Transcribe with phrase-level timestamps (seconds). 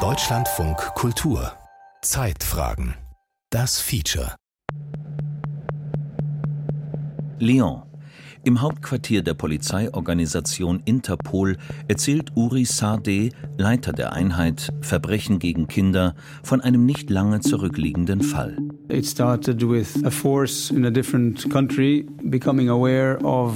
[0.00, 1.52] Deutschlandfunk Kultur.
[2.02, 2.94] Zeitfragen.
[3.50, 4.34] Das Feature.
[7.38, 7.82] Lyon.
[8.42, 16.60] Im Hauptquartier der Polizeiorganisation Interpol erzählt Uri Sardeh, Leiter der Einheit Verbrechen gegen Kinder, von
[16.60, 18.56] einem nicht lange zurückliegenden Fall.
[18.88, 23.54] It started with a force in a different country becoming aware of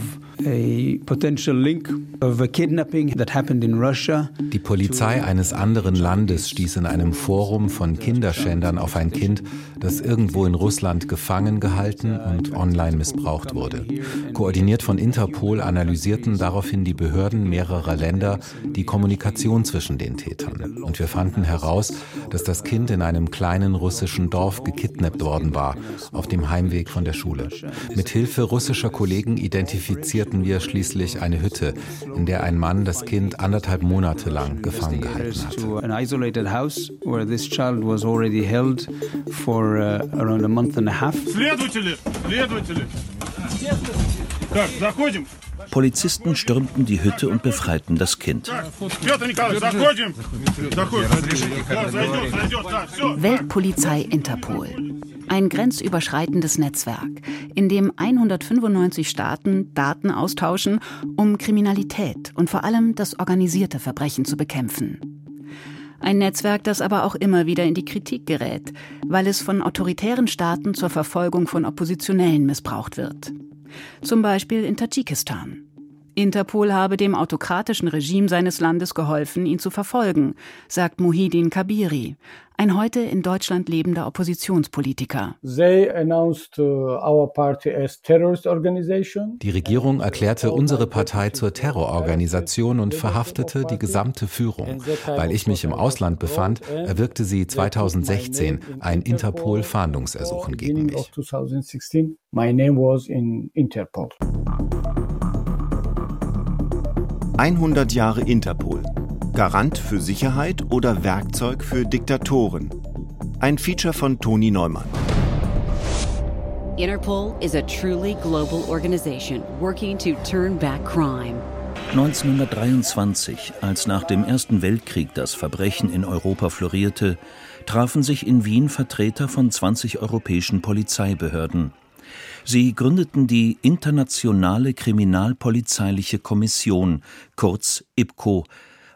[4.39, 9.43] Die Polizei eines anderen Landes stieß in einem Forum von Kinderschändern auf ein Kind,
[9.81, 13.87] das irgendwo in Russland gefangen gehalten und online missbraucht wurde.
[14.33, 20.83] Koordiniert von Interpol analysierten daraufhin die Behörden mehrerer Länder die Kommunikation zwischen den Tätern.
[20.83, 21.93] Und wir fanden heraus,
[22.31, 25.77] dass das Kind in einem kleinen russischen Dorf gekidnappt worden war,
[26.13, 27.49] auf dem Heimweg von der Schule.
[27.95, 31.75] Mit Hilfe russischer Kollegen identifizierten wir schließlich eine Hütte,
[32.17, 35.19] in der ein Mann das Kind anderthalb Monate lang gefangen gehalten
[41.01, 41.19] hatte.
[45.71, 48.51] Polizisten stürmten die Hütte und befreiten das Kind.
[53.17, 54.69] Weltpolizei Interpol.
[55.29, 57.21] Ein grenzüberschreitendes Netzwerk,
[57.55, 60.81] in dem 195 Staaten Daten austauschen,
[61.17, 65.18] um Kriminalität und vor allem das organisierte Verbrechen zu bekämpfen.
[66.01, 68.73] Ein Netzwerk, das aber auch immer wieder in die Kritik gerät,
[69.07, 73.33] weil es von autoritären Staaten zur Verfolgung von Oppositionellen missbraucht wird.
[74.03, 75.68] Zum Beispiel in Tadschikistan.
[76.19, 80.35] Interpol habe dem autokratischen Regime seines Landes geholfen, ihn zu verfolgen,
[80.67, 82.17] sagt Muhidin Kabiri,
[82.57, 85.37] ein heute in Deutschland lebender Oppositionspolitiker.
[85.45, 85.49] Uh,
[89.37, 94.83] die Regierung erklärte unsere Partei zur Terrororganisation und verhaftete die gesamte Führung.
[95.07, 101.13] Weil ich mich im Ausland befand, erwirkte sie 2016 ein Interpol-Fahndungsersuchen gegen mich.
[107.39, 108.83] 100 Jahre Interpol.
[109.33, 112.69] Garant für Sicherheit oder Werkzeug für Diktatoren.
[113.39, 114.89] Ein Feature von Toni Neumann.
[116.79, 121.37] Interpol is a truly global organization working to turn back crime.
[121.93, 127.19] 1923, als nach dem Ersten Weltkrieg das Verbrechen in Europa florierte,
[127.67, 131.73] trafen sich in Wien Vertreter von 20 europäischen Polizeibehörden.
[132.51, 137.03] Sie gründeten die Internationale Kriminalpolizeiliche Kommission,
[137.37, 138.47] kurz IPCO,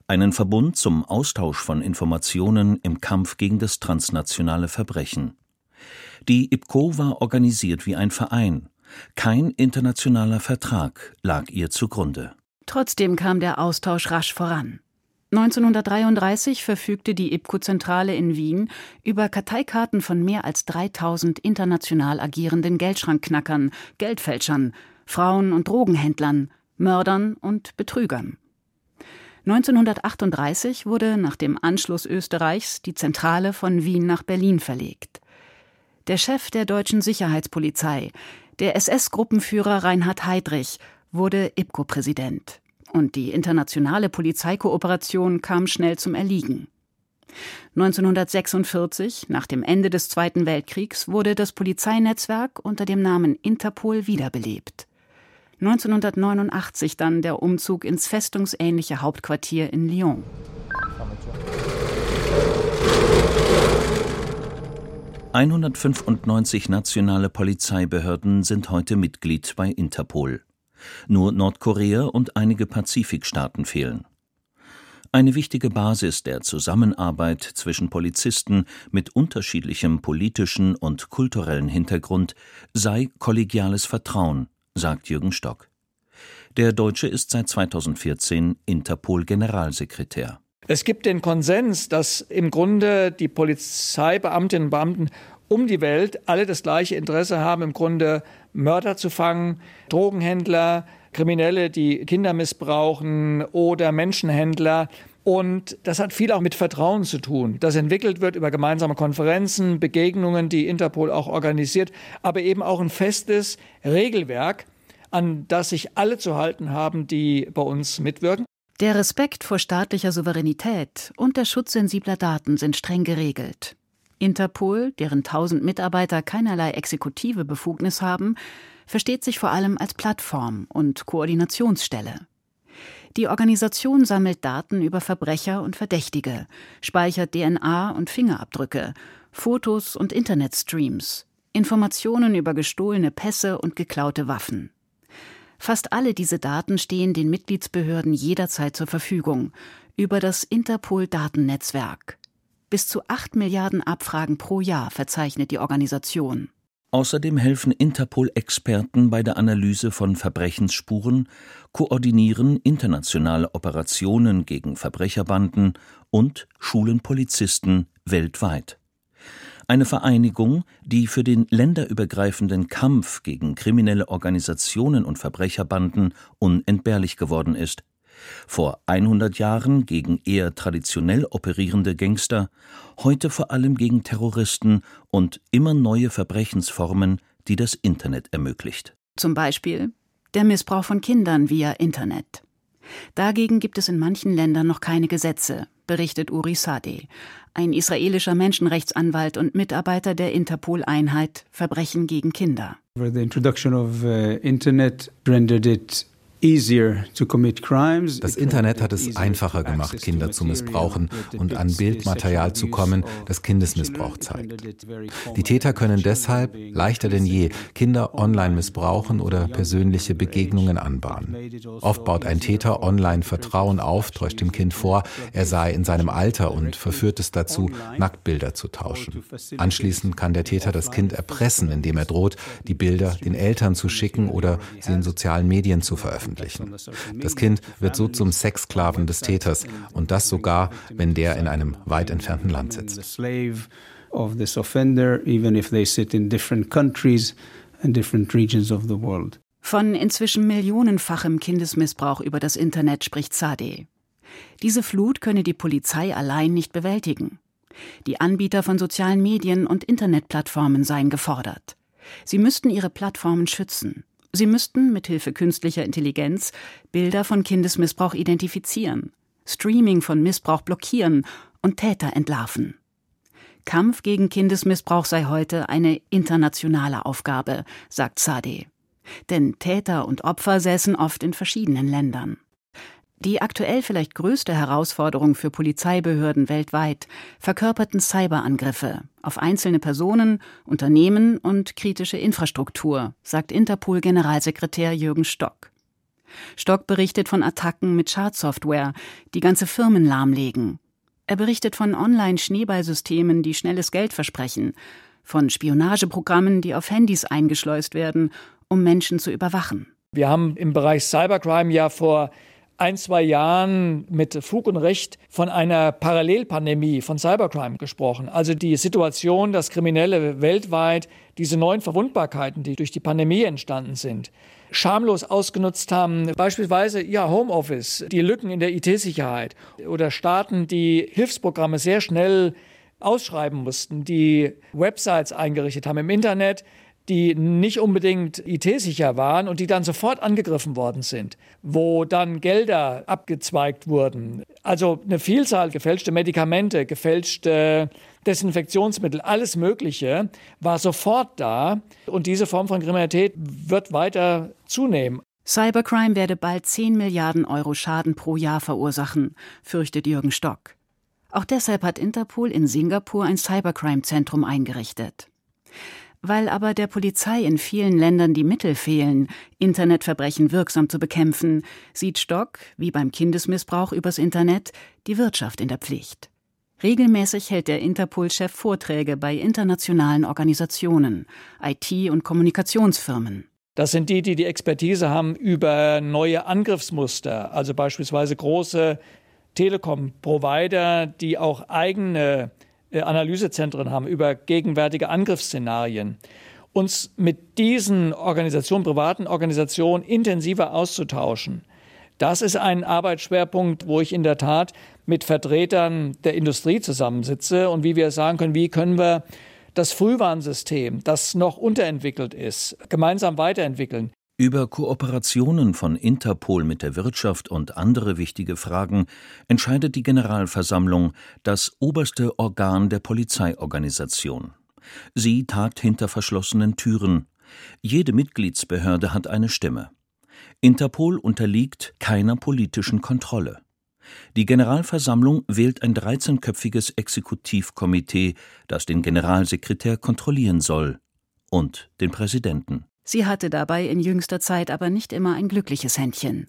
[0.07, 5.37] einen Verbund zum Austausch von Informationen im Kampf gegen das transnationale Verbrechen.
[6.31, 8.71] Die IPCO war organisiert wie ein Verein.
[9.17, 12.33] Kein internationaler Vertrag lag ihr zugrunde.
[12.65, 14.81] Trotzdem kam der Austausch rasch voran.
[15.32, 18.69] 1933 verfügte die IPCO-Zentrale in Wien
[19.03, 24.75] über Karteikarten von mehr als 3000 international agierenden Geldschrankknackern, Geldfälschern,
[25.06, 28.37] Frauen- und Drogenhändlern, Mördern und Betrügern.
[29.47, 35.22] 1938 wurde nach dem Anschluss Österreichs die Zentrale von Wien nach Berlin verlegt.
[36.09, 38.10] Der Chef der deutschen Sicherheitspolizei,
[38.59, 40.78] der SS-Gruppenführer Reinhard Heydrich,
[41.10, 42.60] wurde IPCO-Präsident
[42.93, 46.69] und die internationale Polizeikooperation kam schnell zum Erliegen.
[47.75, 54.87] 1946, nach dem Ende des Zweiten Weltkriegs, wurde das Polizeinetzwerk unter dem Namen Interpol wiederbelebt.
[55.61, 60.25] 1989 dann der Umzug ins festungsähnliche Hauptquartier in Lyon.
[65.33, 70.43] »195 nationale Polizeibehörden sind heute Mitglied bei Interpol.
[71.09, 74.06] Nur Nordkorea und einige Pazifikstaaten fehlen.
[75.15, 82.34] Eine wichtige Basis der Zusammenarbeit zwischen Polizisten mit unterschiedlichem politischen und kulturellen Hintergrund
[82.72, 85.69] sei kollegiales Vertrauen, sagt Jürgen Stock.
[86.56, 90.41] Der Deutsche ist seit 2014 Interpol-Generalsekretär.
[90.69, 95.11] Es gibt den Konsens, dass im Grunde die Polizeibeamtinnen und Beamten
[95.52, 98.22] um die Welt alle das gleiche Interesse haben, im Grunde
[98.54, 99.60] Mörder zu fangen,
[99.90, 104.88] Drogenhändler, Kriminelle, die Kinder missbrauchen oder Menschenhändler.
[105.25, 109.78] Und das hat viel auch mit Vertrauen zu tun, das entwickelt wird über gemeinsame Konferenzen,
[109.78, 114.64] Begegnungen, die Interpol auch organisiert, aber eben auch ein festes Regelwerk,
[115.10, 118.46] an das sich alle zu halten haben, die bei uns mitwirken.
[118.81, 123.76] Der Respekt vor staatlicher Souveränität und der Schutz sensibler Daten sind streng geregelt.
[124.23, 128.37] Interpol, deren tausend Mitarbeiter keinerlei exekutive Befugnis haben,
[128.87, 132.27] versteht sich vor allem als Plattform und Koordinationsstelle.
[133.17, 136.47] Die Organisation sammelt Daten über Verbrecher und Verdächtige,
[136.81, 138.95] speichert DNA und Fingerabdrücke,
[139.33, 144.71] Fotos und Internetstreams, Informationen über gestohlene Pässe und geklaute Waffen.
[145.59, 149.53] Fast alle diese Daten stehen den Mitgliedsbehörden jederzeit zur Verfügung
[149.97, 152.19] über das Interpol-Datennetzwerk.
[152.73, 156.49] Bis zu 8 Milliarden Abfragen pro Jahr verzeichnet die Organisation.
[156.91, 161.29] Außerdem helfen Interpol-Experten bei der Analyse von Verbrechensspuren,
[161.73, 165.75] koordinieren internationale Operationen gegen Verbrecherbanden
[166.09, 168.79] und schulen Polizisten weltweit.
[169.69, 177.85] Eine Vereinigung, die für den länderübergreifenden Kampf gegen kriminelle Organisationen und Verbrecherbanden unentbehrlich geworden ist.
[178.47, 182.50] Vor 100 Jahren gegen eher traditionell operierende Gangster,
[182.99, 188.94] heute vor allem gegen Terroristen und immer neue Verbrechensformen, die das Internet ermöglicht.
[189.17, 189.93] Zum Beispiel
[190.35, 192.43] der Missbrauch von Kindern via Internet.
[193.14, 197.06] Dagegen gibt es in manchen Ländern noch keine Gesetze, berichtet Uri Sadeh,
[197.55, 202.76] ein israelischer Menschenrechtsanwalt und Mitarbeiter der Interpol-Einheit Verbrechen gegen Kinder.
[202.94, 206.06] The introduction of uh, internet rendered it
[208.21, 211.09] das Internet hat es einfacher gemacht, Kinder zu missbrauchen
[211.39, 214.65] und an Bildmaterial zu kommen, das Kindesmissbrauch zeigt.
[215.37, 221.37] Die Täter können deshalb leichter denn je Kinder online missbrauchen oder persönliche Begegnungen anbahnen.
[221.81, 226.09] Oft baut ein Täter online Vertrauen auf, täuscht dem Kind vor, er sei in seinem
[226.09, 229.23] Alter und verführt es dazu, Nacktbilder zu tauschen.
[229.59, 232.35] Anschließend kann der Täter das Kind erpressen, indem er droht,
[232.67, 237.20] die Bilder den Eltern zu schicken oder sie in sozialen Medien zu veröffentlichen veröffentlichen.
[237.20, 241.76] Das Kind wird so zum Sexsklaven des Täters und das sogar, wenn der in einem
[241.84, 243.20] weit entfernten Land sitzt.
[244.11, 247.34] Of this offender, even if they sit in different countries
[247.82, 249.40] and different regions of the world.
[249.62, 253.87] Von inzwischen millionenfachem Kindesmissbrauch über das Internet spricht Sade.
[254.62, 257.38] Diese Flut könne die Polizei allein nicht bewältigen.
[258.06, 261.76] Die Anbieter von sozialen Medien und Internetplattformen seien gefordert.
[262.26, 264.05] Sie müssten ihre Plattformen schützen.
[264.34, 266.52] Sie müssten mithilfe künstlicher Intelligenz
[266.90, 269.12] Bilder von Kindesmissbrauch identifizieren,
[269.44, 271.26] Streaming von Missbrauch blockieren
[271.61, 272.79] und Täter entlarven.
[273.67, 278.64] Kampf gegen Kindesmissbrauch sei heute eine internationale Aufgabe, sagt Sade.
[279.29, 282.38] Denn Täter und Opfer säßen oft in verschiedenen Ländern.
[283.25, 287.07] Die aktuell vielleicht größte Herausforderung für Polizeibehörden weltweit
[287.39, 295.71] verkörperten Cyberangriffe auf einzelne Personen, Unternehmen und kritische Infrastruktur, sagt Interpol-Generalsekretär Jürgen Stock.
[296.57, 298.93] Stock berichtet von Attacken mit Schadsoftware,
[299.35, 300.81] die ganze Firmen lahmlegen.
[301.29, 304.73] Er berichtet von Online-Schneeballsystemen, die schnelles Geld versprechen,
[305.23, 308.33] von Spionageprogrammen, die auf Handys eingeschleust werden,
[308.67, 309.87] um Menschen zu überwachen.
[310.11, 312.33] Wir haben im Bereich Cybercrime ja vor
[312.82, 318.29] ein, zwei Jahren mit Fug und Recht von einer Parallelpandemie von Cybercrime gesprochen.
[318.29, 321.08] Also die Situation, dass Kriminelle weltweit
[321.38, 324.32] diese neuen Verwundbarkeiten, die durch die Pandemie entstanden sind,
[324.73, 326.32] schamlos ausgenutzt haben.
[326.37, 329.55] Beispielsweise ja Homeoffice, die Lücken in der IT-Sicherheit
[329.87, 332.52] oder Staaten, die Hilfsprogramme sehr schnell
[332.99, 336.64] ausschreiben mussten, die Websites eingerichtet haben im Internet,
[337.08, 343.04] die nicht unbedingt IT-sicher waren und die dann sofort angegriffen worden sind, wo dann Gelder
[343.06, 344.44] abgezweigt wurden.
[344.62, 347.90] Also eine Vielzahl gefälschte Medikamente, gefälschte
[348.26, 350.28] Desinfektionsmittel, alles Mögliche
[350.61, 355.23] war sofort da und diese Form von Kriminalität wird weiter zunehmen.
[355.44, 360.76] Cybercrime werde bald 10 Milliarden Euro Schaden pro Jahr verursachen, fürchtet Jürgen Stock.
[361.32, 365.32] Auch deshalb hat Interpol in Singapur ein Cybercrime-Zentrum eingerichtet.
[366.23, 369.26] Weil aber der Polizei in vielen Ländern die Mittel fehlen,
[369.59, 374.71] Internetverbrechen wirksam zu bekämpfen, sieht Stock, wie beim Kindesmissbrauch übers Internet,
[375.09, 376.31] die Wirtschaft in der Pflicht.
[376.81, 381.26] Regelmäßig hält der Interpol-Chef Vorträge bei internationalen Organisationen,
[381.61, 383.49] IT- und Kommunikationsfirmen.
[383.75, 388.99] Das sind die, die die Expertise haben über neue Angriffsmuster, also beispielsweise große
[389.55, 392.52] Telekom-Provider, die auch eigene
[393.00, 396.18] Analysezentren haben über gegenwärtige Angriffsszenarien,
[396.72, 401.64] uns mit diesen Organisationen, privaten Organisationen intensiver auszutauschen.
[402.18, 404.72] Das ist ein Arbeitsschwerpunkt, wo ich in der Tat
[405.06, 409.25] mit Vertretern der Industrie zusammensitze und wie wir sagen können, wie können wir
[409.75, 414.12] das Frühwarnsystem, das noch unterentwickelt ist, gemeinsam weiterentwickeln.
[414.42, 419.06] Über Kooperationen von Interpol mit der Wirtschaft und andere wichtige Fragen
[419.46, 421.12] entscheidet die Generalversammlung,
[421.44, 424.54] das oberste Organ der Polizeiorganisation.
[425.14, 427.28] Sie tat hinter verschlossenen Türen.
[427.82, 429.90] Jede Mitgliedsbehörde hat eine Stimme.
[430.61, 433.58] Interpol unterliegt keiner politischen Kontrolle.
[434.34, 438.34] Die Generalversammlung wählt ein 13-köpfiges Exekutivkomitee,
[438.66, 440.99] das den Generalsekretär kontrollieren soll
[441.49, 442.87] und den Präsidenten.
[443.04, 446.47] Sie hatte dabei in jüngster Zeit aber nicht immer ein glückliches Händchen.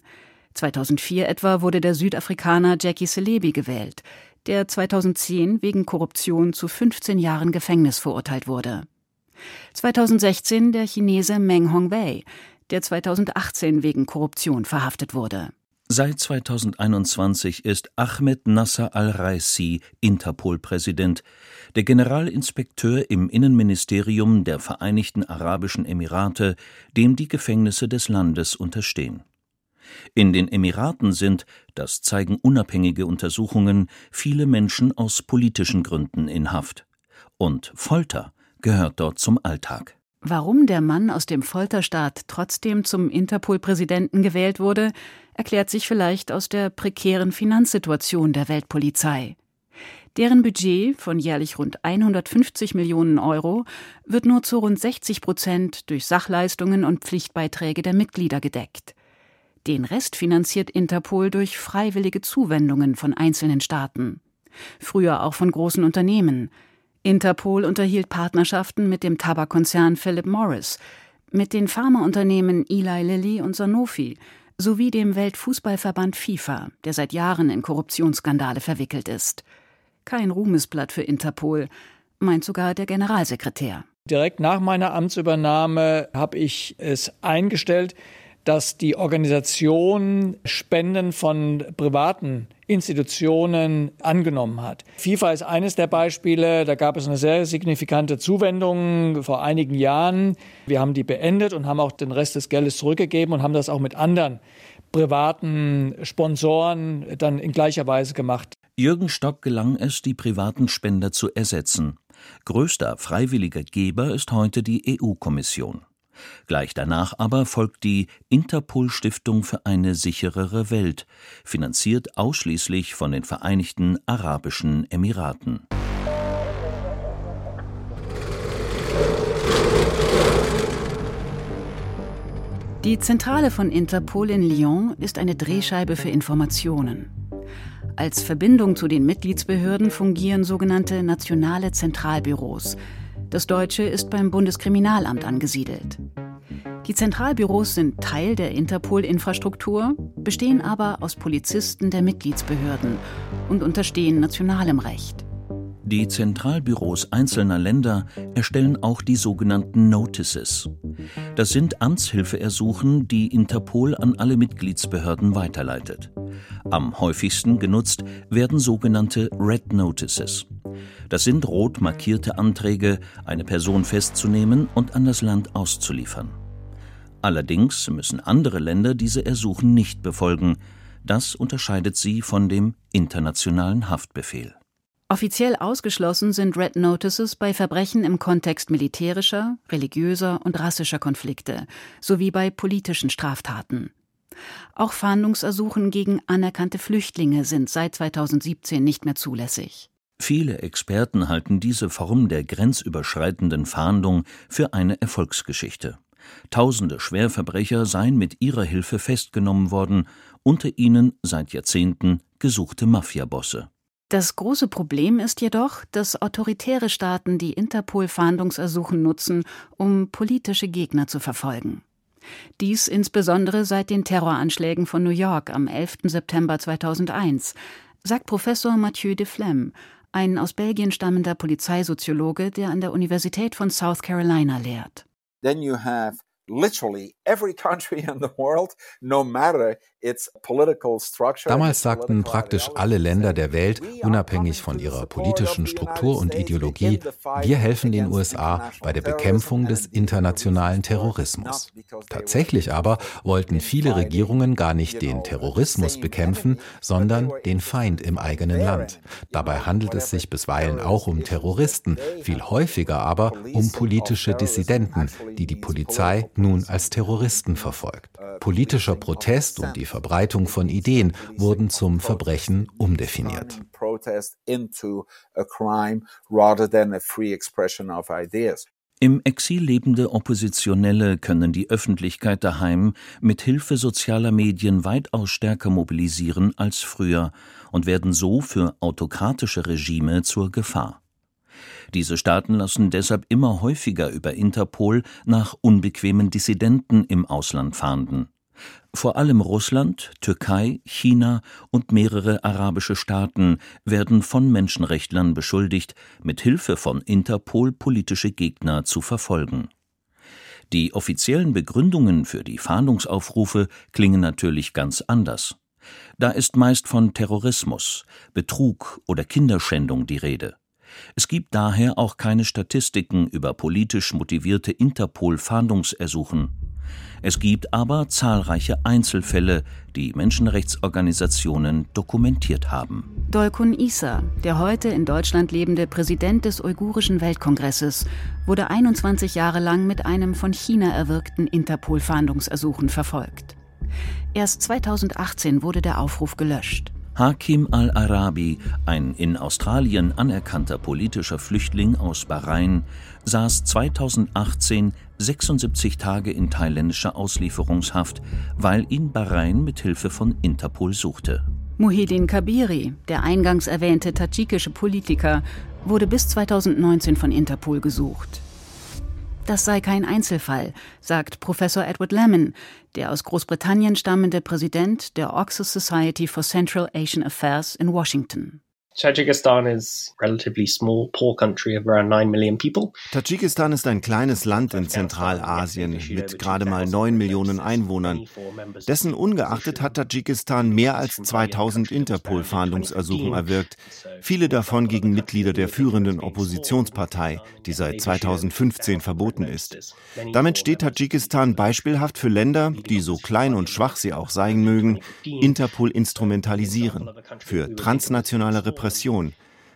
[0.54, 4.02] 2004 etwa wurde der Südafrikaner Jackie Selebi gewählt,
[4.46, 8.82] der 2010 wegen Korruption zu 15 Jahren Gefängnis verurteilt wurde.
[9.72, 12.22] 2016 der Chinese Meng Hongwei,
[12.70, 15.50] der 2018 wegen Korruption verhaftet wurde.
[15.88, 21.22] Seit 2021 ist Ahmed Nasser al-Raisi Interpol-Präsident,
[21.76, 26.56] der Generalinspekteur im Innenministerium der Vereinigten Arabischen Emirate,
[26.96, 29.24] dem die Gefängnisse des Landes unterstehen.
[30.14, 36.86] In den Emiraten sind, das zeigen unabhängige Untersuchungen, viele Menschen aus politischen Gründen in Haft.
[37.36, 39.96] Und Folter gehört dort zum Alltag.
[40.26, 44.92] Warum der Mann aus dem Folterstaat trotzdem zum Interpol-Präsidenten gewählt wurde,
[45.34, 49.36] erklärt sich vielleicht aus der prekären Finanzsituation der Weltpolizei.
[50.16, 53.64] Deren Budget von jährlich rund 150 Millionen Euro
[54.06, 58.94] wird nur zu rund 60 Prozent durch Sachleistungen und Pflichtbeiträge der Mitglieder gedeckt.
[59.66, 64.20] Den Rest finanziert Interpol durch freiwillige Zuwendungen von einzelnen Staaten.
[64.78, 66.50] Früher auch von großen Unternehmen,
[67.02, 70.78] Interpol unterhielt Partnerschaften mit dem Tabakkonzern Philip Morris,
[71.32, 74.16] mit den Pharmaunternehmen Eli Lilly und Sanofi
[74.58, 79.44] sowie dem Weltfußballverband FIFA, der seit Jahren in Korruptionsskandale verwickelt ist.
[80.04, 81.68] Kein Ruhmesblatt für Interpol,
[82.18, 83.84] meint sogar der Generalsekretär.
[84.04, 87.94] Direkt nach meiner Amtsübernahme habe ich es eingestellt,
[88.44, 94.84] dass die Organisation Spenden von privaten Institutionen angenommen hat.
[94.96, 96.64] FIFA ist eines der Beispiele.
[96.64, 100.36] Da gab es eine sehr signifikante Zuwendung vor einigen Jahren.
[100.66, 103.68] Wir haben die beendet und haben auch den Rest des Geldes zurückgegeben und haben das
[103.68, 104.40] auch mit anderen
[104.92, 108.54] privaten Sponsoren dann in gleicher Weise gemacht.
[108.76, 111.96] Jürgen Stock gelang es, die privaten Spender zu ersetzen.
[112.44, 115.82] Größter freiwilliger Geber ist heute die EU-Kommission.
[116.46, 121.06] Gleich danach aber folgt die Interpol Stiftung für eine sicherere Welt,
[121.44, 125.66] finanziert ausschließlich von den Vereinigten Arabischen Emiraten.
[132.84, 137.08] Die Zentrale von Interpol in Lyon ist eine Drehscheibe für Informationen.
[137.96, 142.76] Als Verbindung zu den Mitgliedsbehörden fungieren sogenannte nationale Zentralbüros,
[143.34, 145.98] das deutsche ist beim Bundeskriminalamt angesiedelt.
[146.86, 152.96] Die Zentralbüros sind Teil der Interpol-Infrastruktur, bestehen aber aus Polizisten der Mitgliedsbehörden
[153.48, 155.24] und unterstehen nationalem Recht.
[155.82, 160.70] Die Zentralbüros einzelner Länder erstellen auch die sogenannten Notices.
[161.34, 166.12] Das sind Amtshilfeersuchen, die Interpol an alle Mitgliedsbehörden weiterleitet.
[166.70, 170.46] Am häufigsten genutzt werden sogenannte Red Notices.
[171.08, 176.30] Das sind rot markierte Anträge, eine Person festzunehmen und an das Land auszuliefern.
[177.22, 180.58] Allerdings müssen andere Länder diese Ersuchen nicht befolgen.
[181.04, 184.54] Das unterscheidet sie von dem internationalen Haftbefehl.
[185.08, 191.66] Offiziell ausgeschlossen sind Red Notices bei Verbrechen im Kontext militärischer, religiöser und rassischer Konflikte
[192.00, 193.90] sowie bei politischen Straftaten.
[194.74, 199.90] Auch Fahndungsersuchen gegen anerkannte Flüchtlinge sind seit 2017 nicht mehr zulässig.
[200.26, 205.98] Viele Experten halten diese Form der grenzüberschreitenden Fahndung für eine Erfolgsgeschichte.
[206.48, 210.08] Tausende Schwerverbrecher seien mit ihrer Hilfe festgenommen worden,
[210.42, 213.68] unter ihnen seit Jahrzehnten gesuchte Mafiabosse.
[214.08, 219.44] Das große Problem ist jedoch, dass autoritäre Staaten die Interpol-Fahndungsersuchen nutzen,
[219.76, 221.82] um politische Gegner zu verfolgen.
[222.62, 225.98] Dies insbesondere seit den Terroranschlägen von New York am 11.
[226.04, 227.52] September 2001,
[228.04, 229.74] sagt Professor Mathieu de Flem,
[230.14, 235.06] ein aus Belgien stammender Polizeisoziologe, der an der Universität von South Carolina lehrt.
[235.42, 239.78] Then you have literally every country in the world, no matter
[241.46, 247.00] Damals sagten praktisch alle Länder der Welt, unabhängig von ihrer politischen Struktur und Ideologie,
[247.40, 251.68] wir helfen den USA bei der Bekämpfung des internationalen Terrorismus.
[252.10, 258.60] Tatsächlich aber wollten viele Regierungen gar nicht den Terrorismus bekämpfen, sondern den Feind im eigenen
[258.60, 259.00] Land.
[259.32, 265.08] Dabei handelt es sich bisweilen auch um Terroristen, viel häufiger aber um politische Dissidenten,
[265.38, 268.18] die die Polizei nun als Terroristen verfolgt.
[268.40, 273.60] Politischer Protest und die Verbreitung von Ideen wurden zum Verbrechen umdefiniert.
[279.00, 286.52] Im Exil lebende Oppositionelle können die Öffentlichkeit daheim mit Hilfe sozialer Medien weitaus stärker mobilisieren
[286.56, 287.32] als früher
[287.72, 291.03] und werden so für autokratische Regime zur Gefahr.
[291.92, 298.28] Diese Staaten lassen deshalb immer häufiger über Interpol nach unbequemen Dissidenten im Ausland fahnden.
[298.94, 306.76] Vor allem Russland, Türkei, China und mehrere arabische Staaten werden von Menschenrechtlern beschuldigt, mit Hilfe
[306.76, 309.68] von Interpol politische Gegner zu verfolgen.
[310.72, 315.56] Die offiziellen Begründungen für die Fahndungsaufrufe klingen natürlich ganz anders.
[316.18, 320.56] Da ist meist von Terrorismus, Betrug oder Kinderschändung die Rede.
[321.16, 326.50] Es gibt daher auch keine Statistiken über politisch motivierte Interpol-Fahndungsersuchen.
[327.22, 329.64] Es gibt aber zahlreiche Einzelfälle,
[329.96, 333.26] die Menschenrechtsorganisationen dokumentiert haben.
[333.30, 338.04] Dolkun Isa, der heute in Deutschland lebende Präsident des Uigurischen Weltkongresses,
[338.44, 343.56] wurde 21 Jahre lang mit einem von China erwirkten Interpol-Fahndungsersuchen verfolgt.
[344.34, 346.93] Erst 2018 wurde der Aufruf gelöscht.
[347.16, 352.82] Hakim al-Arabi, ein in Australien anerkannter politischer Flüchtling aus Bahrain,
[353.24, 358.20] saß 2018 76 Tage in thailändischer Auslieferungshaft,
[358.56, 361.44] weil ihn Bahrain mit Hilfe von Interpol suchte.
[361.78, 365.44] Muhyiddin Kabiri, der eingangs erwähnte tadschikische Politiker,
[365.84, 368.40] wurde bis 2019 von Interpol gesucht.
[369.46, 372.54] Das sei kein Einzelfall, sagt Professor Edward Lemon,
[372.94, 378.63] der aus Großbritannien stammende Präsident der Oxford Society for Central Asian Affairs in Washington.
[378.96, 382.92] Tajikistan is relatively small, poor country of around 9 million people.
[383.10, 388.28] Tadschikistan ist ein kleines Land in Zentralasien mit gerade mal 9 Millionen Einwohnern.
[388.86, 393.76] Dessen ungeachtet hat Tadschikistan mehr als 2000 Interpol-Fahndungsersuchen erwirkt,
[394.20, 399.96] viele davon gegen Mitglieder der führenden Oppositionspartei, die seit 2015 verboten ist.
[400.32, 405.00] Damit steht Tadschikistan beispielhaft für Länder, die so klein und schwach sie auch sein mögen,
[405.24, 407.10] Interpol instrumentalisieren,
[407.40, 409.32] für transnationale Repressionen Repression.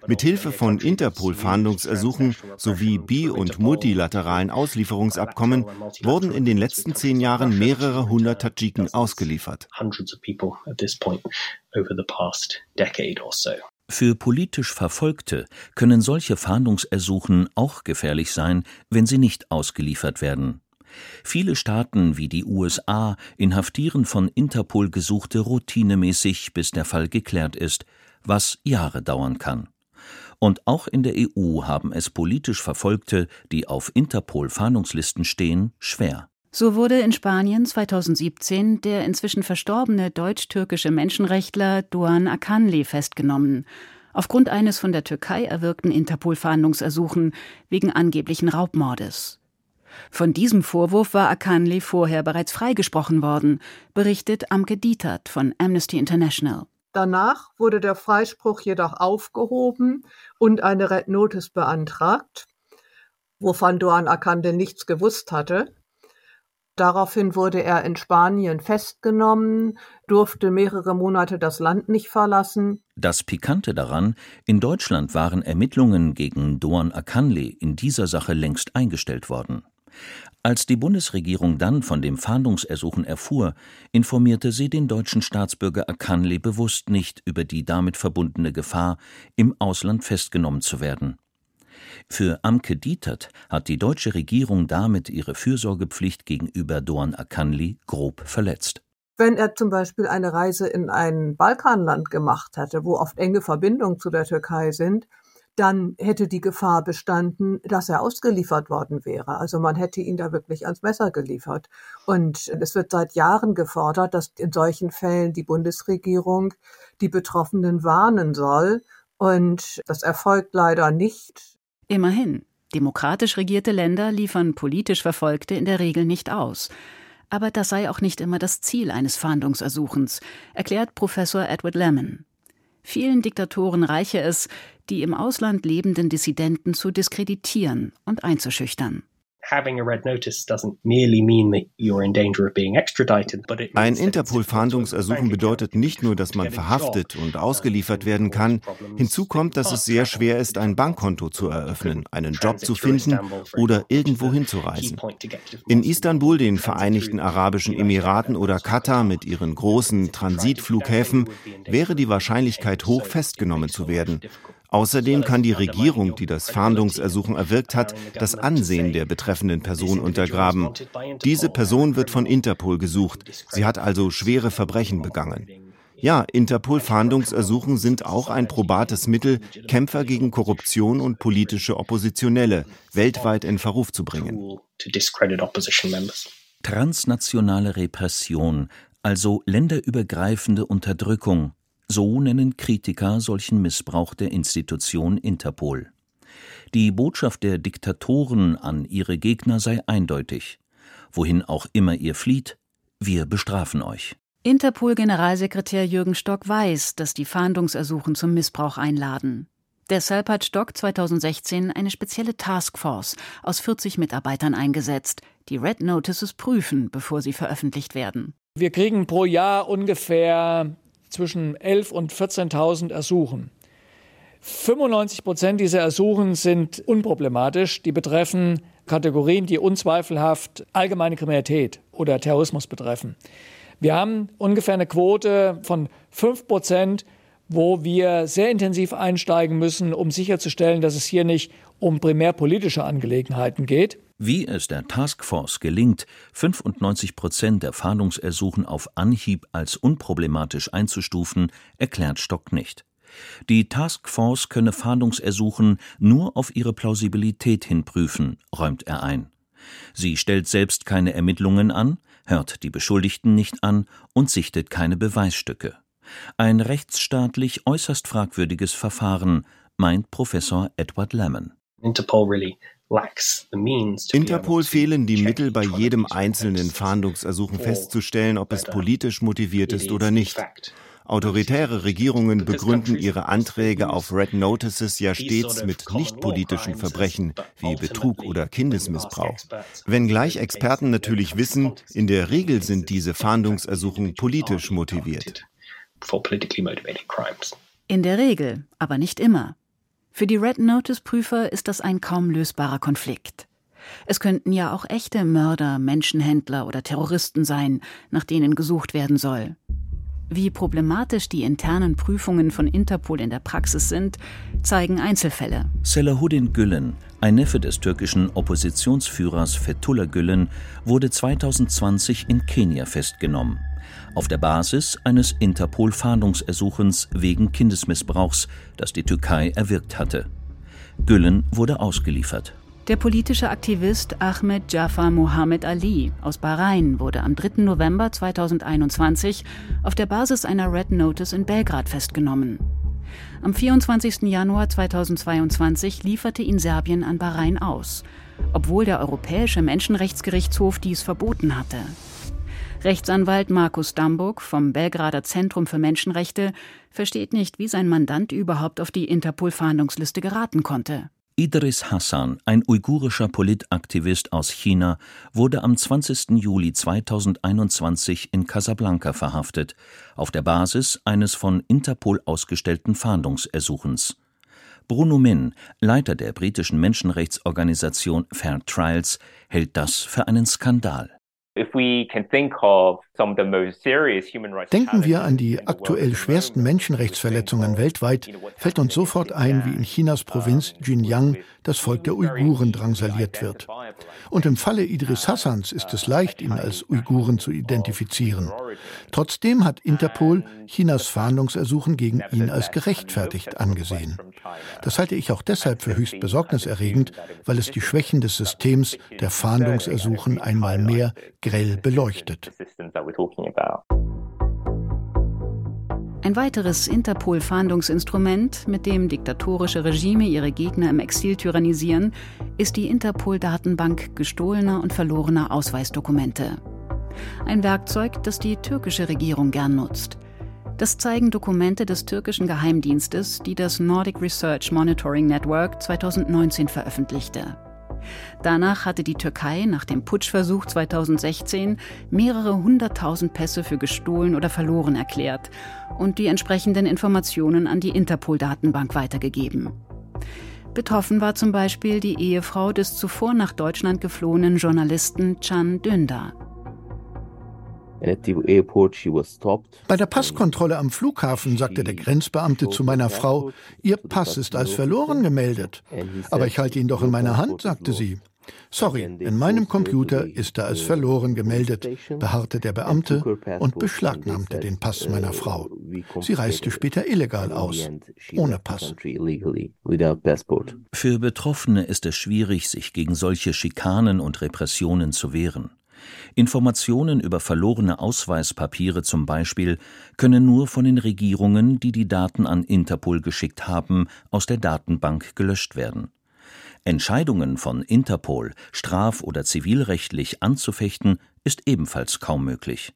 [0.06, 5.64] Mithilfe von Interpol-Fahndungsersuchen sowie bi- und multilateralen Auslieferungsabkommen
[6.02, 9.68] wurden in den letzten zehn Jahren mehrere hundert Tadschiken ausgeliefert.
[13.90, 20.60] Für politisch Verfolgte können solche Fahndungsersuchen auch gefährlich sein, wenn sie nicht ausgeliefert werden.
[21.24, 27.84] Viele Staaten wie die USA inhaftieren von Interpol Gesuchte routinemäßig, bis der Fall geklärt ist,
[28.24, 29.68] was Jahre dauern kann.
[30.38, 36.28] Und auch in der EU haben es politisch Verfolgte, die auf Interpol-Fahndungslisten stehen, schwer.
[36.50, 43.66] So wurde in Spanien 2017 der inzwischen verstorbene deutsch-türkische Menschenrechtler Doğan Akanli festgenommen,
[44.12, 47.32] aufgrund eines von der Türkei erwirkten Interpol-Fahndungsersuchen
[47.68, 49.40] wegen angeblichen Raubmordes.
[50.10, 53.60] Von diesem Vorwurf war Akanli vorher bereits freigesprochen worden,
[53.94, 56.66] berichtet Amke Dietert von Amnesty International.
[56.92, 60.02] Danach wurde der Freispruch jedoch aufgehoben
[60.38, 62.46] und eine Red Notice beantragt,
[63.38, 65.74] wovon Doğan Akande nichts gewusst hatte.
[66.76, 72.84] Daraufhin wurde er in Spanien festgenommen, durfte mehrere Monate das Land nicht verlassen.
[72.94, 74.14] Das Pikante daran,
[74.46, 79.64] in Deutschland waren Ermittlungen gegen Doğan Akanli in dieser Sache längst eingestellt worden.
[80.44, 83.54] Als die Bundesregierung dann von dem Fahndungsersuchen erfuhr,
[83.90, 88.98] informierte sie den deutschen Staatsbürger Akanli bewusst nicht über die damit verbundene Gefahr,
[89.34, 91.18] im Ausland festgenommen zu werden.
[92.08, 98.82] Für Amke Dietert hat die deutsche Regierung damit ihre Fürsorgepflicht gegenüber Doğan Akanli grob verletzt.
[99.16, 103.98] Wenn er zum Beispiel eine Reise in ein Balkanland gemacht hatte, wo oft enge Verbindungen
[103.98, 105.08] zu der Türkei sind,
[105.58, 109.38] dann hätte die Gefahr bestanden, dass er ausgeliefert worden wäre.
[109.38, 111.68] Also man hätte ihn da wirklich ans Messer geliefert.
[112.06, 116.54] Und es wird seit Jahren gefordert, dass in solchen Fällen die Bundesregierung
[117.00, 118.82] die Betroffenen warnen soll.
[119.16, 121.56] Und das erfolgt leider nicht.
[121.88, 122.44] Immerhin,
[122.74, 126.68] demokratisch regierte Länder liefern politisch Verfolgte in der Regel nicht aus.
[127.30, 130.20] Aber das sei auch nicht immer das Ziel eines Fahndungsersuchens,
[130.54, 132.24] erklärt Professor Edward Lemon.
[132.90, 134.48] Vielen Diktatoren reiche es,
[134.88, 139.02] die im Ausland lebenden Dissidenten zu diskreditieren und einzuschüchtern.
[143.74, 148.60] Ein Interpol-Fahndungsersuchen bedeutet nicht nur, dass man verhaftet und ausgeliefert werden kann.
[148.96, 153.18] Hinzu kommt, dass es sehr schwer ist, ein Bankkonto zu eröffnen, einen Job zu finden
[153.56, 155.00] oder irgendwo hinzureisen.
[155.66, 161.28] In Istanbul, den Vereinigten Arabischen Emiraten oder Katar mit ihren großen Transitflughäfen
[161.66, 164.20] wäre die Wahrscheinlichkeit hoch, festgenommen zu werden.
[164.68, 170.70] Außerdem kann die Regierung, die das Fahndungsersuchen erwirkt hat, das Ansehen der betreffenden Person untergraben.
[171.24, 173.24] Diese Person wird von Interpol gesucht.
[173.50, 175.46] Sie hat also schwere Verbrechen begangen.
[176.00, 183.58] Ja, Interpol-Fahndungsersuchen sind auch ein probates Mittel, Kämpfer gegen Korruption und politische Oppositionelle weltweit in
[183.58, 184.58] Verruf zu bringen.
[186.62, 188.68] Transnationale Repression,
[189.02, 191.52] also länderübergreifende Unterdrückung,
[191.90, 195.90] so nennen Kritiker solchen Missbrauch der Institution Interpol.
[196.74, 200.58] Die Botschaft der Diktatoren an ihre Gegner sei eindeutig.
[201.12, 202.58] Wohin auch immer ihr flieht,
[203.00, 204.16] wir bestrafen euch.
[204.42, 209.48] Interpol-Generalsekretär Jürgen Stock weiß, dass die Fahndungsersuchen zum Missbrauch einladen.
[209.90, 216.90] Deshalb hat Stock 2016 eine spezielle Taskforce aus 40 Mitarbeitern eingesetzt, die Red Notices prüfen,
[216.90, 218.34] bevor sie veröffentlicht werden.
[218.54, 220.76] Wir kriegen pro Jahr ungefähr
[221.08, 223.50] zwischen 11.000 und 14.000 Ersuchen.
[224.40, 227.82] 95 Prozent dieser Ersuchen sind unproblematisch.
[227.82, 233.16] Die betreffen Kategorien, die unzweifelhaft allgemeine Kriminalität oder Terrorismus betreffen.
[233.80, 237.04] Wir haben ungefähr eine Quote von 5 Prozent,
[237.48, 242.84] wo wir sehr intensiv einsteigen müssen, um sicherzustellen, dass es hier nicht um primär politische
[242.84, 243.98] Angelegenheiten geht.
[244.20, 252.18] Wie es der Taskforce gelingt, 95 Prozent der Fahndungsersuchen auf Anhieb als unproblematisch einzustufen, erklärt
[252.18, 252.84] Stock nicht.
[253.48, 259.30] Die Taskforce könne Fahndungsersuchen nur auf ihre Plausibilität hin prüfen, räumt er ein.
[259.94, 265.76] Sie stellt selbst keine Ermittlungen an, hört die Beschuldigten nicht an und sichtet keine Beweisstücke.
[266.36, 271.52] Ein rechtsstaatlich äußerst fragwürdiges Verfahren, meint Professor Edward Lemon.
[271.80, 272.28] Interpol
[274.68, 280.36] fehlen die Mittel, bei jedem einzelnen Fahndungsersuchen festzustellen, ob es politisch motiviert ist oder nicht.
[281.04, 288.22] Autoritäre Regierungen begründen ihre Anträge auf Red Notices ja stets mit nichtpolitischen Verbrechen wie Betrug
[288.24, 289.36] oder Kindesmissbrauch.
[289.86, 295.44] Wenngleich Experten natürlich wissen, in der Regel sind diese Fahndungsersuchen politisch motiviert.
[297.86, 299.56] In der Regel, aber nicht immer.
[300.10, 303.46] Für die Red Notice-Prüfer ist das ein kaum lösbarer Konflikt.
[304.06, 309.56] Es könnten ja auch echte Mörder, Menschenhändler oder Terroristen sein, nach denen gesucht werden soll.
[310.30, 314.18] Wie problematisch die internen Prüfungen von Interpol in der Praxis sind,
[314.62, 315.70] zeigen Einzelfälle.
[315.82, 320.48] Selahuddin Gülen, ein Neffe des türkischen Oppositionsführers Fethullah Gülen,
[320.84, 323.58] wurde 2020 in Kenia festgenommen.
[324.14, 330.26] Auf der Basis eines Interpol-Fahndungsersuchens wegen Kindesmissbrauchs, das die Türkei erwirkt hatte.
[331.06, 332.52] Gülen wurde ausgeliefert.
[332.88, 337.60] Der politische Aktivist Ahmed Jafar Mohammed Ali aus Bahrain wurde am 3.
[337.62, 339.44] November 2021
[339.82, 342.58] auf der Basis einer Red Notice in Belgrad festgenommen.
[343.42, 344.22] Am 24.
[344.22, 348.04] Januar 2022 lieferte ihn Serbien an Bahrain aus,
[348.54, 351.76] obwohl der Europäische Menschenrechtsgerichtshof dies verboten hatte.
[352.84, 356.54] Rechtsanwalt Markus Damburg vom Belgrader Zentrum für Menschenrechte
[356.90, 361.10] versteht nicht, wie sein Mandant überhaupt auf die Interpol-Fahndungsliste geraten konnte.
[361.40, 364.98] Idris Hassan, ein uigurischer Politaktivist aus China,
[365.32, 366.30] wurde am 20.
[366.30, 369.76] Juli 2021 in Casablanca verhaftet,
[370.16, 374.20] auf der Basis eines von Interpol ausgestellten Fahndungsersuchens.
[374.88, 381.20] Bruno Min, Leiter der britischen Menschenrechtsorganisation Fair Trials, hält das für einen Skandal.
[384.72, 390.24] Denken wir an die aktuell schwersten Menschenrechtsverletzungen weltweit, fällt uns sofort ein, wie in Chinas
[390.24, 393.66] Provinz Xinjiang das Volk der Uiguren drangsaliert wird.
[394.30, 398.50] Und im Falle Idris Hassans ist es leicht, ihn als Uiguren zu identifizieren.
[399.10, 404.16] Trotzdem hat Interpol Chinas Fahndungsersuchen gegen ihn als gerechtfertigt angesehen.
[404.82, 407.12] Das halte ich auch deshalb für höchst besorgniserregend,
[407.44, 412.52] weil es die Schwächen des Systems der Fahndungsersuchen einmal mehr grell beleuchtet.
[416.22, 422.12] Ein weiteres Interpol-Fahndungsinstrument, mit dem diktatorische Regime ihre Gegner im Exil tyrannisieren,
[422.58, 426.58] ist die Interpol-Datenbank gestohlener und verlorener Ausweisdokumente.
[427.46, 430.18] Ein Werkzeug, das die türkische Regierung gern nutzt.
[430.76, 437.56] Das zeigen Dokumente des türkischen Geheimdienstes, die das Nordic Research Monitoring Network 2019 veröffentlichte.
[438.42, 441.78] Danach hatte die Türkei nach dem Putschversuch 2016
[442.10, 445.50] mehrere hunderttausend Pässe für gestohlen oder verloren erklärt
[445.98, 449.70] und die entsprechenden Informationen an die Interpol-Datenbank weitergegeben.
[450.74, 456.47] Betroffen war zum Beispiel die Ehefrau des zuvor nach Deutschland geflohenen Journalisten Can Dündar.
[459.88, 463.50] Bei der Passkontrolle am Flughafen sagte der Grenzbeamte zu meiner Frau,
[463.82, 465.82] Ihr Pass ist als verloren gemeldet.
[466.30, 468.18] Aber ich halte ihn doch in meiner Hand, sagte sie.
[468.70, 473.22] Sorry, in meinem Computer ist er als verloren gemeldet, beharrte der Beamte
[473.60, 475.68] und beschlagnahmte den Pass meiner Frau.
[476.20, 477.88] Sie reiste später illegal aus,
[478.36, 478.94] ohne Pass.
[480.92, 485.70] Für Betroffene ist es schwierig, sich gegen solche Schikanen und Repressionen zu wehren.
[486.34, 489.78] Informationen über verlorene Ausweispapiere zum Beispiel
[490.16, 495.36] können nur von den Regierungen, die die Daten an Interpol geschickt haben, aus der Datenbank
[495.36, 496.10] gelöscht werden.
[496.84, 502.92] Entscheidungen von Interpol straf- oder zivilrechtlich anzufechten, ist ebenfalls kaum möglich.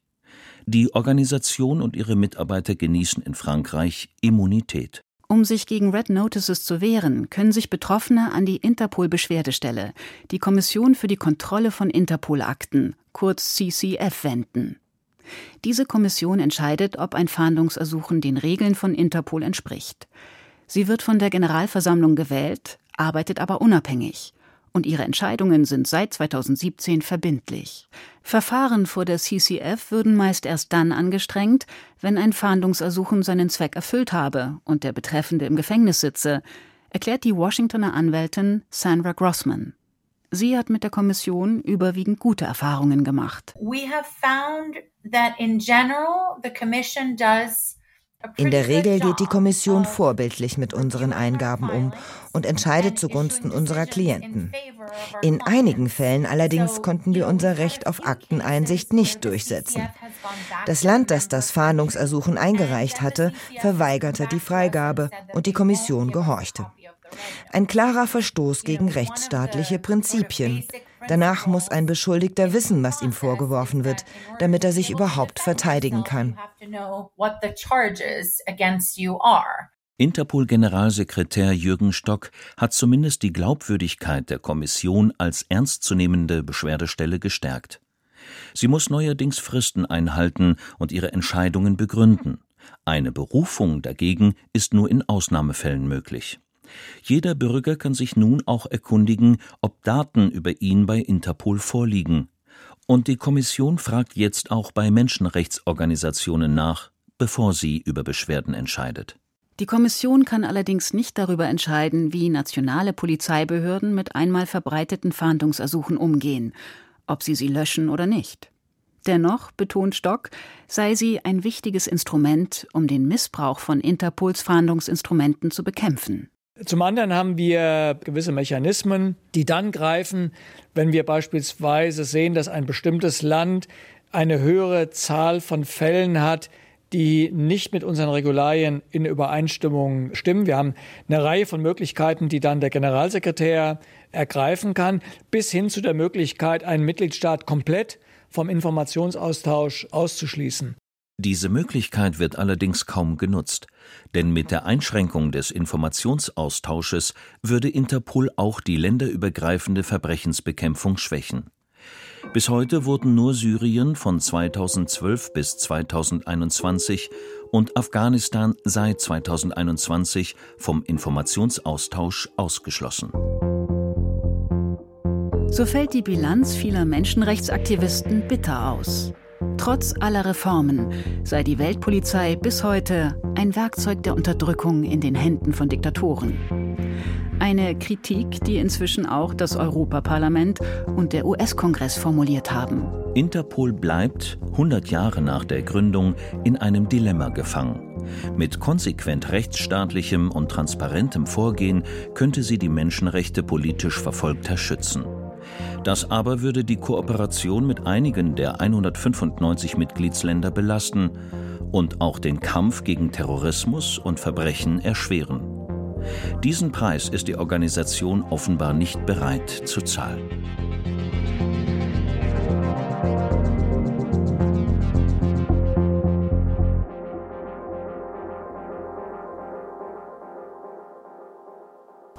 [0.65, 5.03] Die Organisation und ihre Mitarbeiter genießen in Frankreich Immunität.
[5.27, 9.93] Um sich gegen Red Notices zu wehren, können sich Betroffene an die Interpol-Beschwerdestelle,
[10.31, 14.77] die Kommission für die Kontrolle von Interpol-Akten, kurz CCF, wenden.
[15.63, 20.07] Diese Kommission entscheidet, ob ein Fahndungsersuchen den Regeln von Interpol entspricht.
[20.67, 24.33] Sie wird von der Generalversammlung gewählt, arbeitet aber unabhängig
[24.73, 27.87] und ihre Entscheidungen sind seit 2017 verbindlich.
[28.23, 31.65] Verfahren vor der CCF würden meist erst dann angestrengt,
[32.01, 36.41] wenn ein Fahndungsersuchen seinen Zweck erfüllt habe und der Betreffende im Gefängnis sitze,
[36.89, 39.73] erklärt die Washingtoner Anwältin Sandra Grossman.
[40.31, 43.53] Sie hat mit der Kommission überwiegend gute Erfahrungen gemacht.
[43.59, 44.77] We have found
[45.11, 47.77] that in general the commission does
[48.37, 51.93] in der Regel geht die Kommission vorbildlich mit unseren Eingaben um
[52.31, 54.51] und entscheidet zugunsten unserer Klienten.
[55.21, 59.89] In einigen Fällen allerdings konnten wir unser Recht auf Akteneinsicht nicht durchsetzen.
[60.65, 66.65] Das Land, das das Fahndungsersuchen eingereicht hatte, verweigerte die Freigabe und die Kommission gehorchte.
[67.51, 70.65] Ein klarer Verstoß gegen rechtsstaatliche Prinzipien.
[71.07, 74.05] Danach muss ein Beschuldigter wissen, was ihm vorgeworfen wird,
[74.39, 76.37] damit er sich überhaupt verteidigen kann.
[79.97, 87.79] Interpol-Generalsekretär Jürgen Stock hat zumindest die Glaubwürdigkeit der Kommission als ernstzunehmende Beschwerdestelle gestärkt.
[88.53, 92.39] Sie muss neuerdings Fristen einhalten und ihre Entscheidungen begründen.
[92.85, 96.39] Eine Berufung dagegen ist nur in Ausnahmefällen möglich.
[97.03, 102.29] Jeder Bürger kann sich nun auch erkundigen, ob Daten über ihn bei Interpol vorliegen.
[102.85, 109.17] Und die Kommission fragt jetzt auch bei Menschenrechtsorganisationen nach, bevor sie über Beschwerden entscheidet.
[109.59, 116.53] Die Kommission kann allerdings nicht darüber entscheiden, wie nationale Polizeibehörden mit einmal verbreiteten Fahndungsersuchen umgehen,
[117.05, 118.49] ob sie sie löschen oder nicht.
[119.05, 120.31] Dennoch, betont Stock,
[120.67, 126.29] sei sie ein wichtiges Instrument, um den Missbrauch von Interpols Fahndungsinstrumenten zu bekämpfen.
[126.65, 130.31] Zum anderen haben wir gewisse Mechanismen, die dann greifen,
[130.73, 133.67] wenn wir beispielsweise sehen, dass ein bestimmtes Land
[134.11, 136.49] eine höhere Zahl von Fällen hat,
[136.93, 140.45] die nicht mit unseren Regularien in Übereinstimmung stimmen.
[140.45, 140.75] Wir haben
[141.09, 143.79] eine Reihe von Möglichkeiten, die dann der Generalsekretär
[144.11, 147.99] ergreifen kann, bis hin zu der Möglichkeit, einen Mitgliedstaat komplett
[148.29, 150.75] vom Informationsaustausch auszuschließen.
[151.19, 153.67] Diese Möglichkeit wird allerdings kaum genutzt,
[154.15, 161.51] denn mit der Einschränkung des Informationsaustausches würde Interpol auch die länderübergreifende Verbrechensbekämpfung schwächen.
[162.33, 167.11] Bis heute wurden nur Syrien von 2012 bis 2021
[167.51, 173.11] und Afghanistan seit 2021 vom Informationsaustausch ausgeschlossen.
[175.51, 179.13] So fällt die Bilanz vieler Menschenrechtsaktivisten bitter aus.
[179.57, 180.91] Trotz aller Reformen
[181.23, 186.37] sei die Weltpolizei bis heute ein Werkzeug der Unterdrückung in den Händen von Diktatoren.
[187.39, 190.59] Eine Kritik, die inzwischen auch das Europaparlament
[190.95, 192.85] und der US-Kongress formuliert haben.
[193.15, 198.05] Interpol bleibt, 100 Jahre nach der Gründung, in einem Dilemma gefangen.
[198.35, 205.05] Mit konsequent rechtsstaatlichem und transparentem Vorgehen könnte sie die Menschenrechte politisch Verfolgter schützen.
[205.83, 211.11] Das aber würde die Kooperation mit einigen der 195 Mitgliedsländer belasten
[211.71, 215.41] und auch den Kampf gegen Terrorismus und Verbrechen erschweren.
[216.43, 220.21] Diesen Preis ist die Organisation offenbar nicht bereit zu zahlen.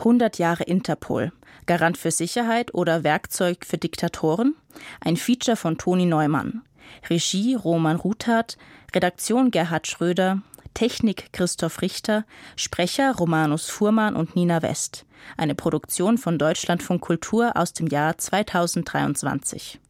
[0.04, 1.32] Hundert Jahre Interpol.
[1.66, 4.54] Garant für Sicherheit oder Werkzeug für Diktatoren?
[5.00, 6.62] Ein Feature von Toni Neumann.
[7.08, 8.58] Regie Roman Ruthardt,
[8.94, 10.42] Redaktion Gerhard Schröder,
[10.74, 12.24] Technik Christoph Richter,
[12.56, 15.06] Sprecher Romanus Fuhrmann und Nina West.
[15.38, 19.80] Eine Produktion von Deutschlandfunk Kultur aus dem Jahr 2023.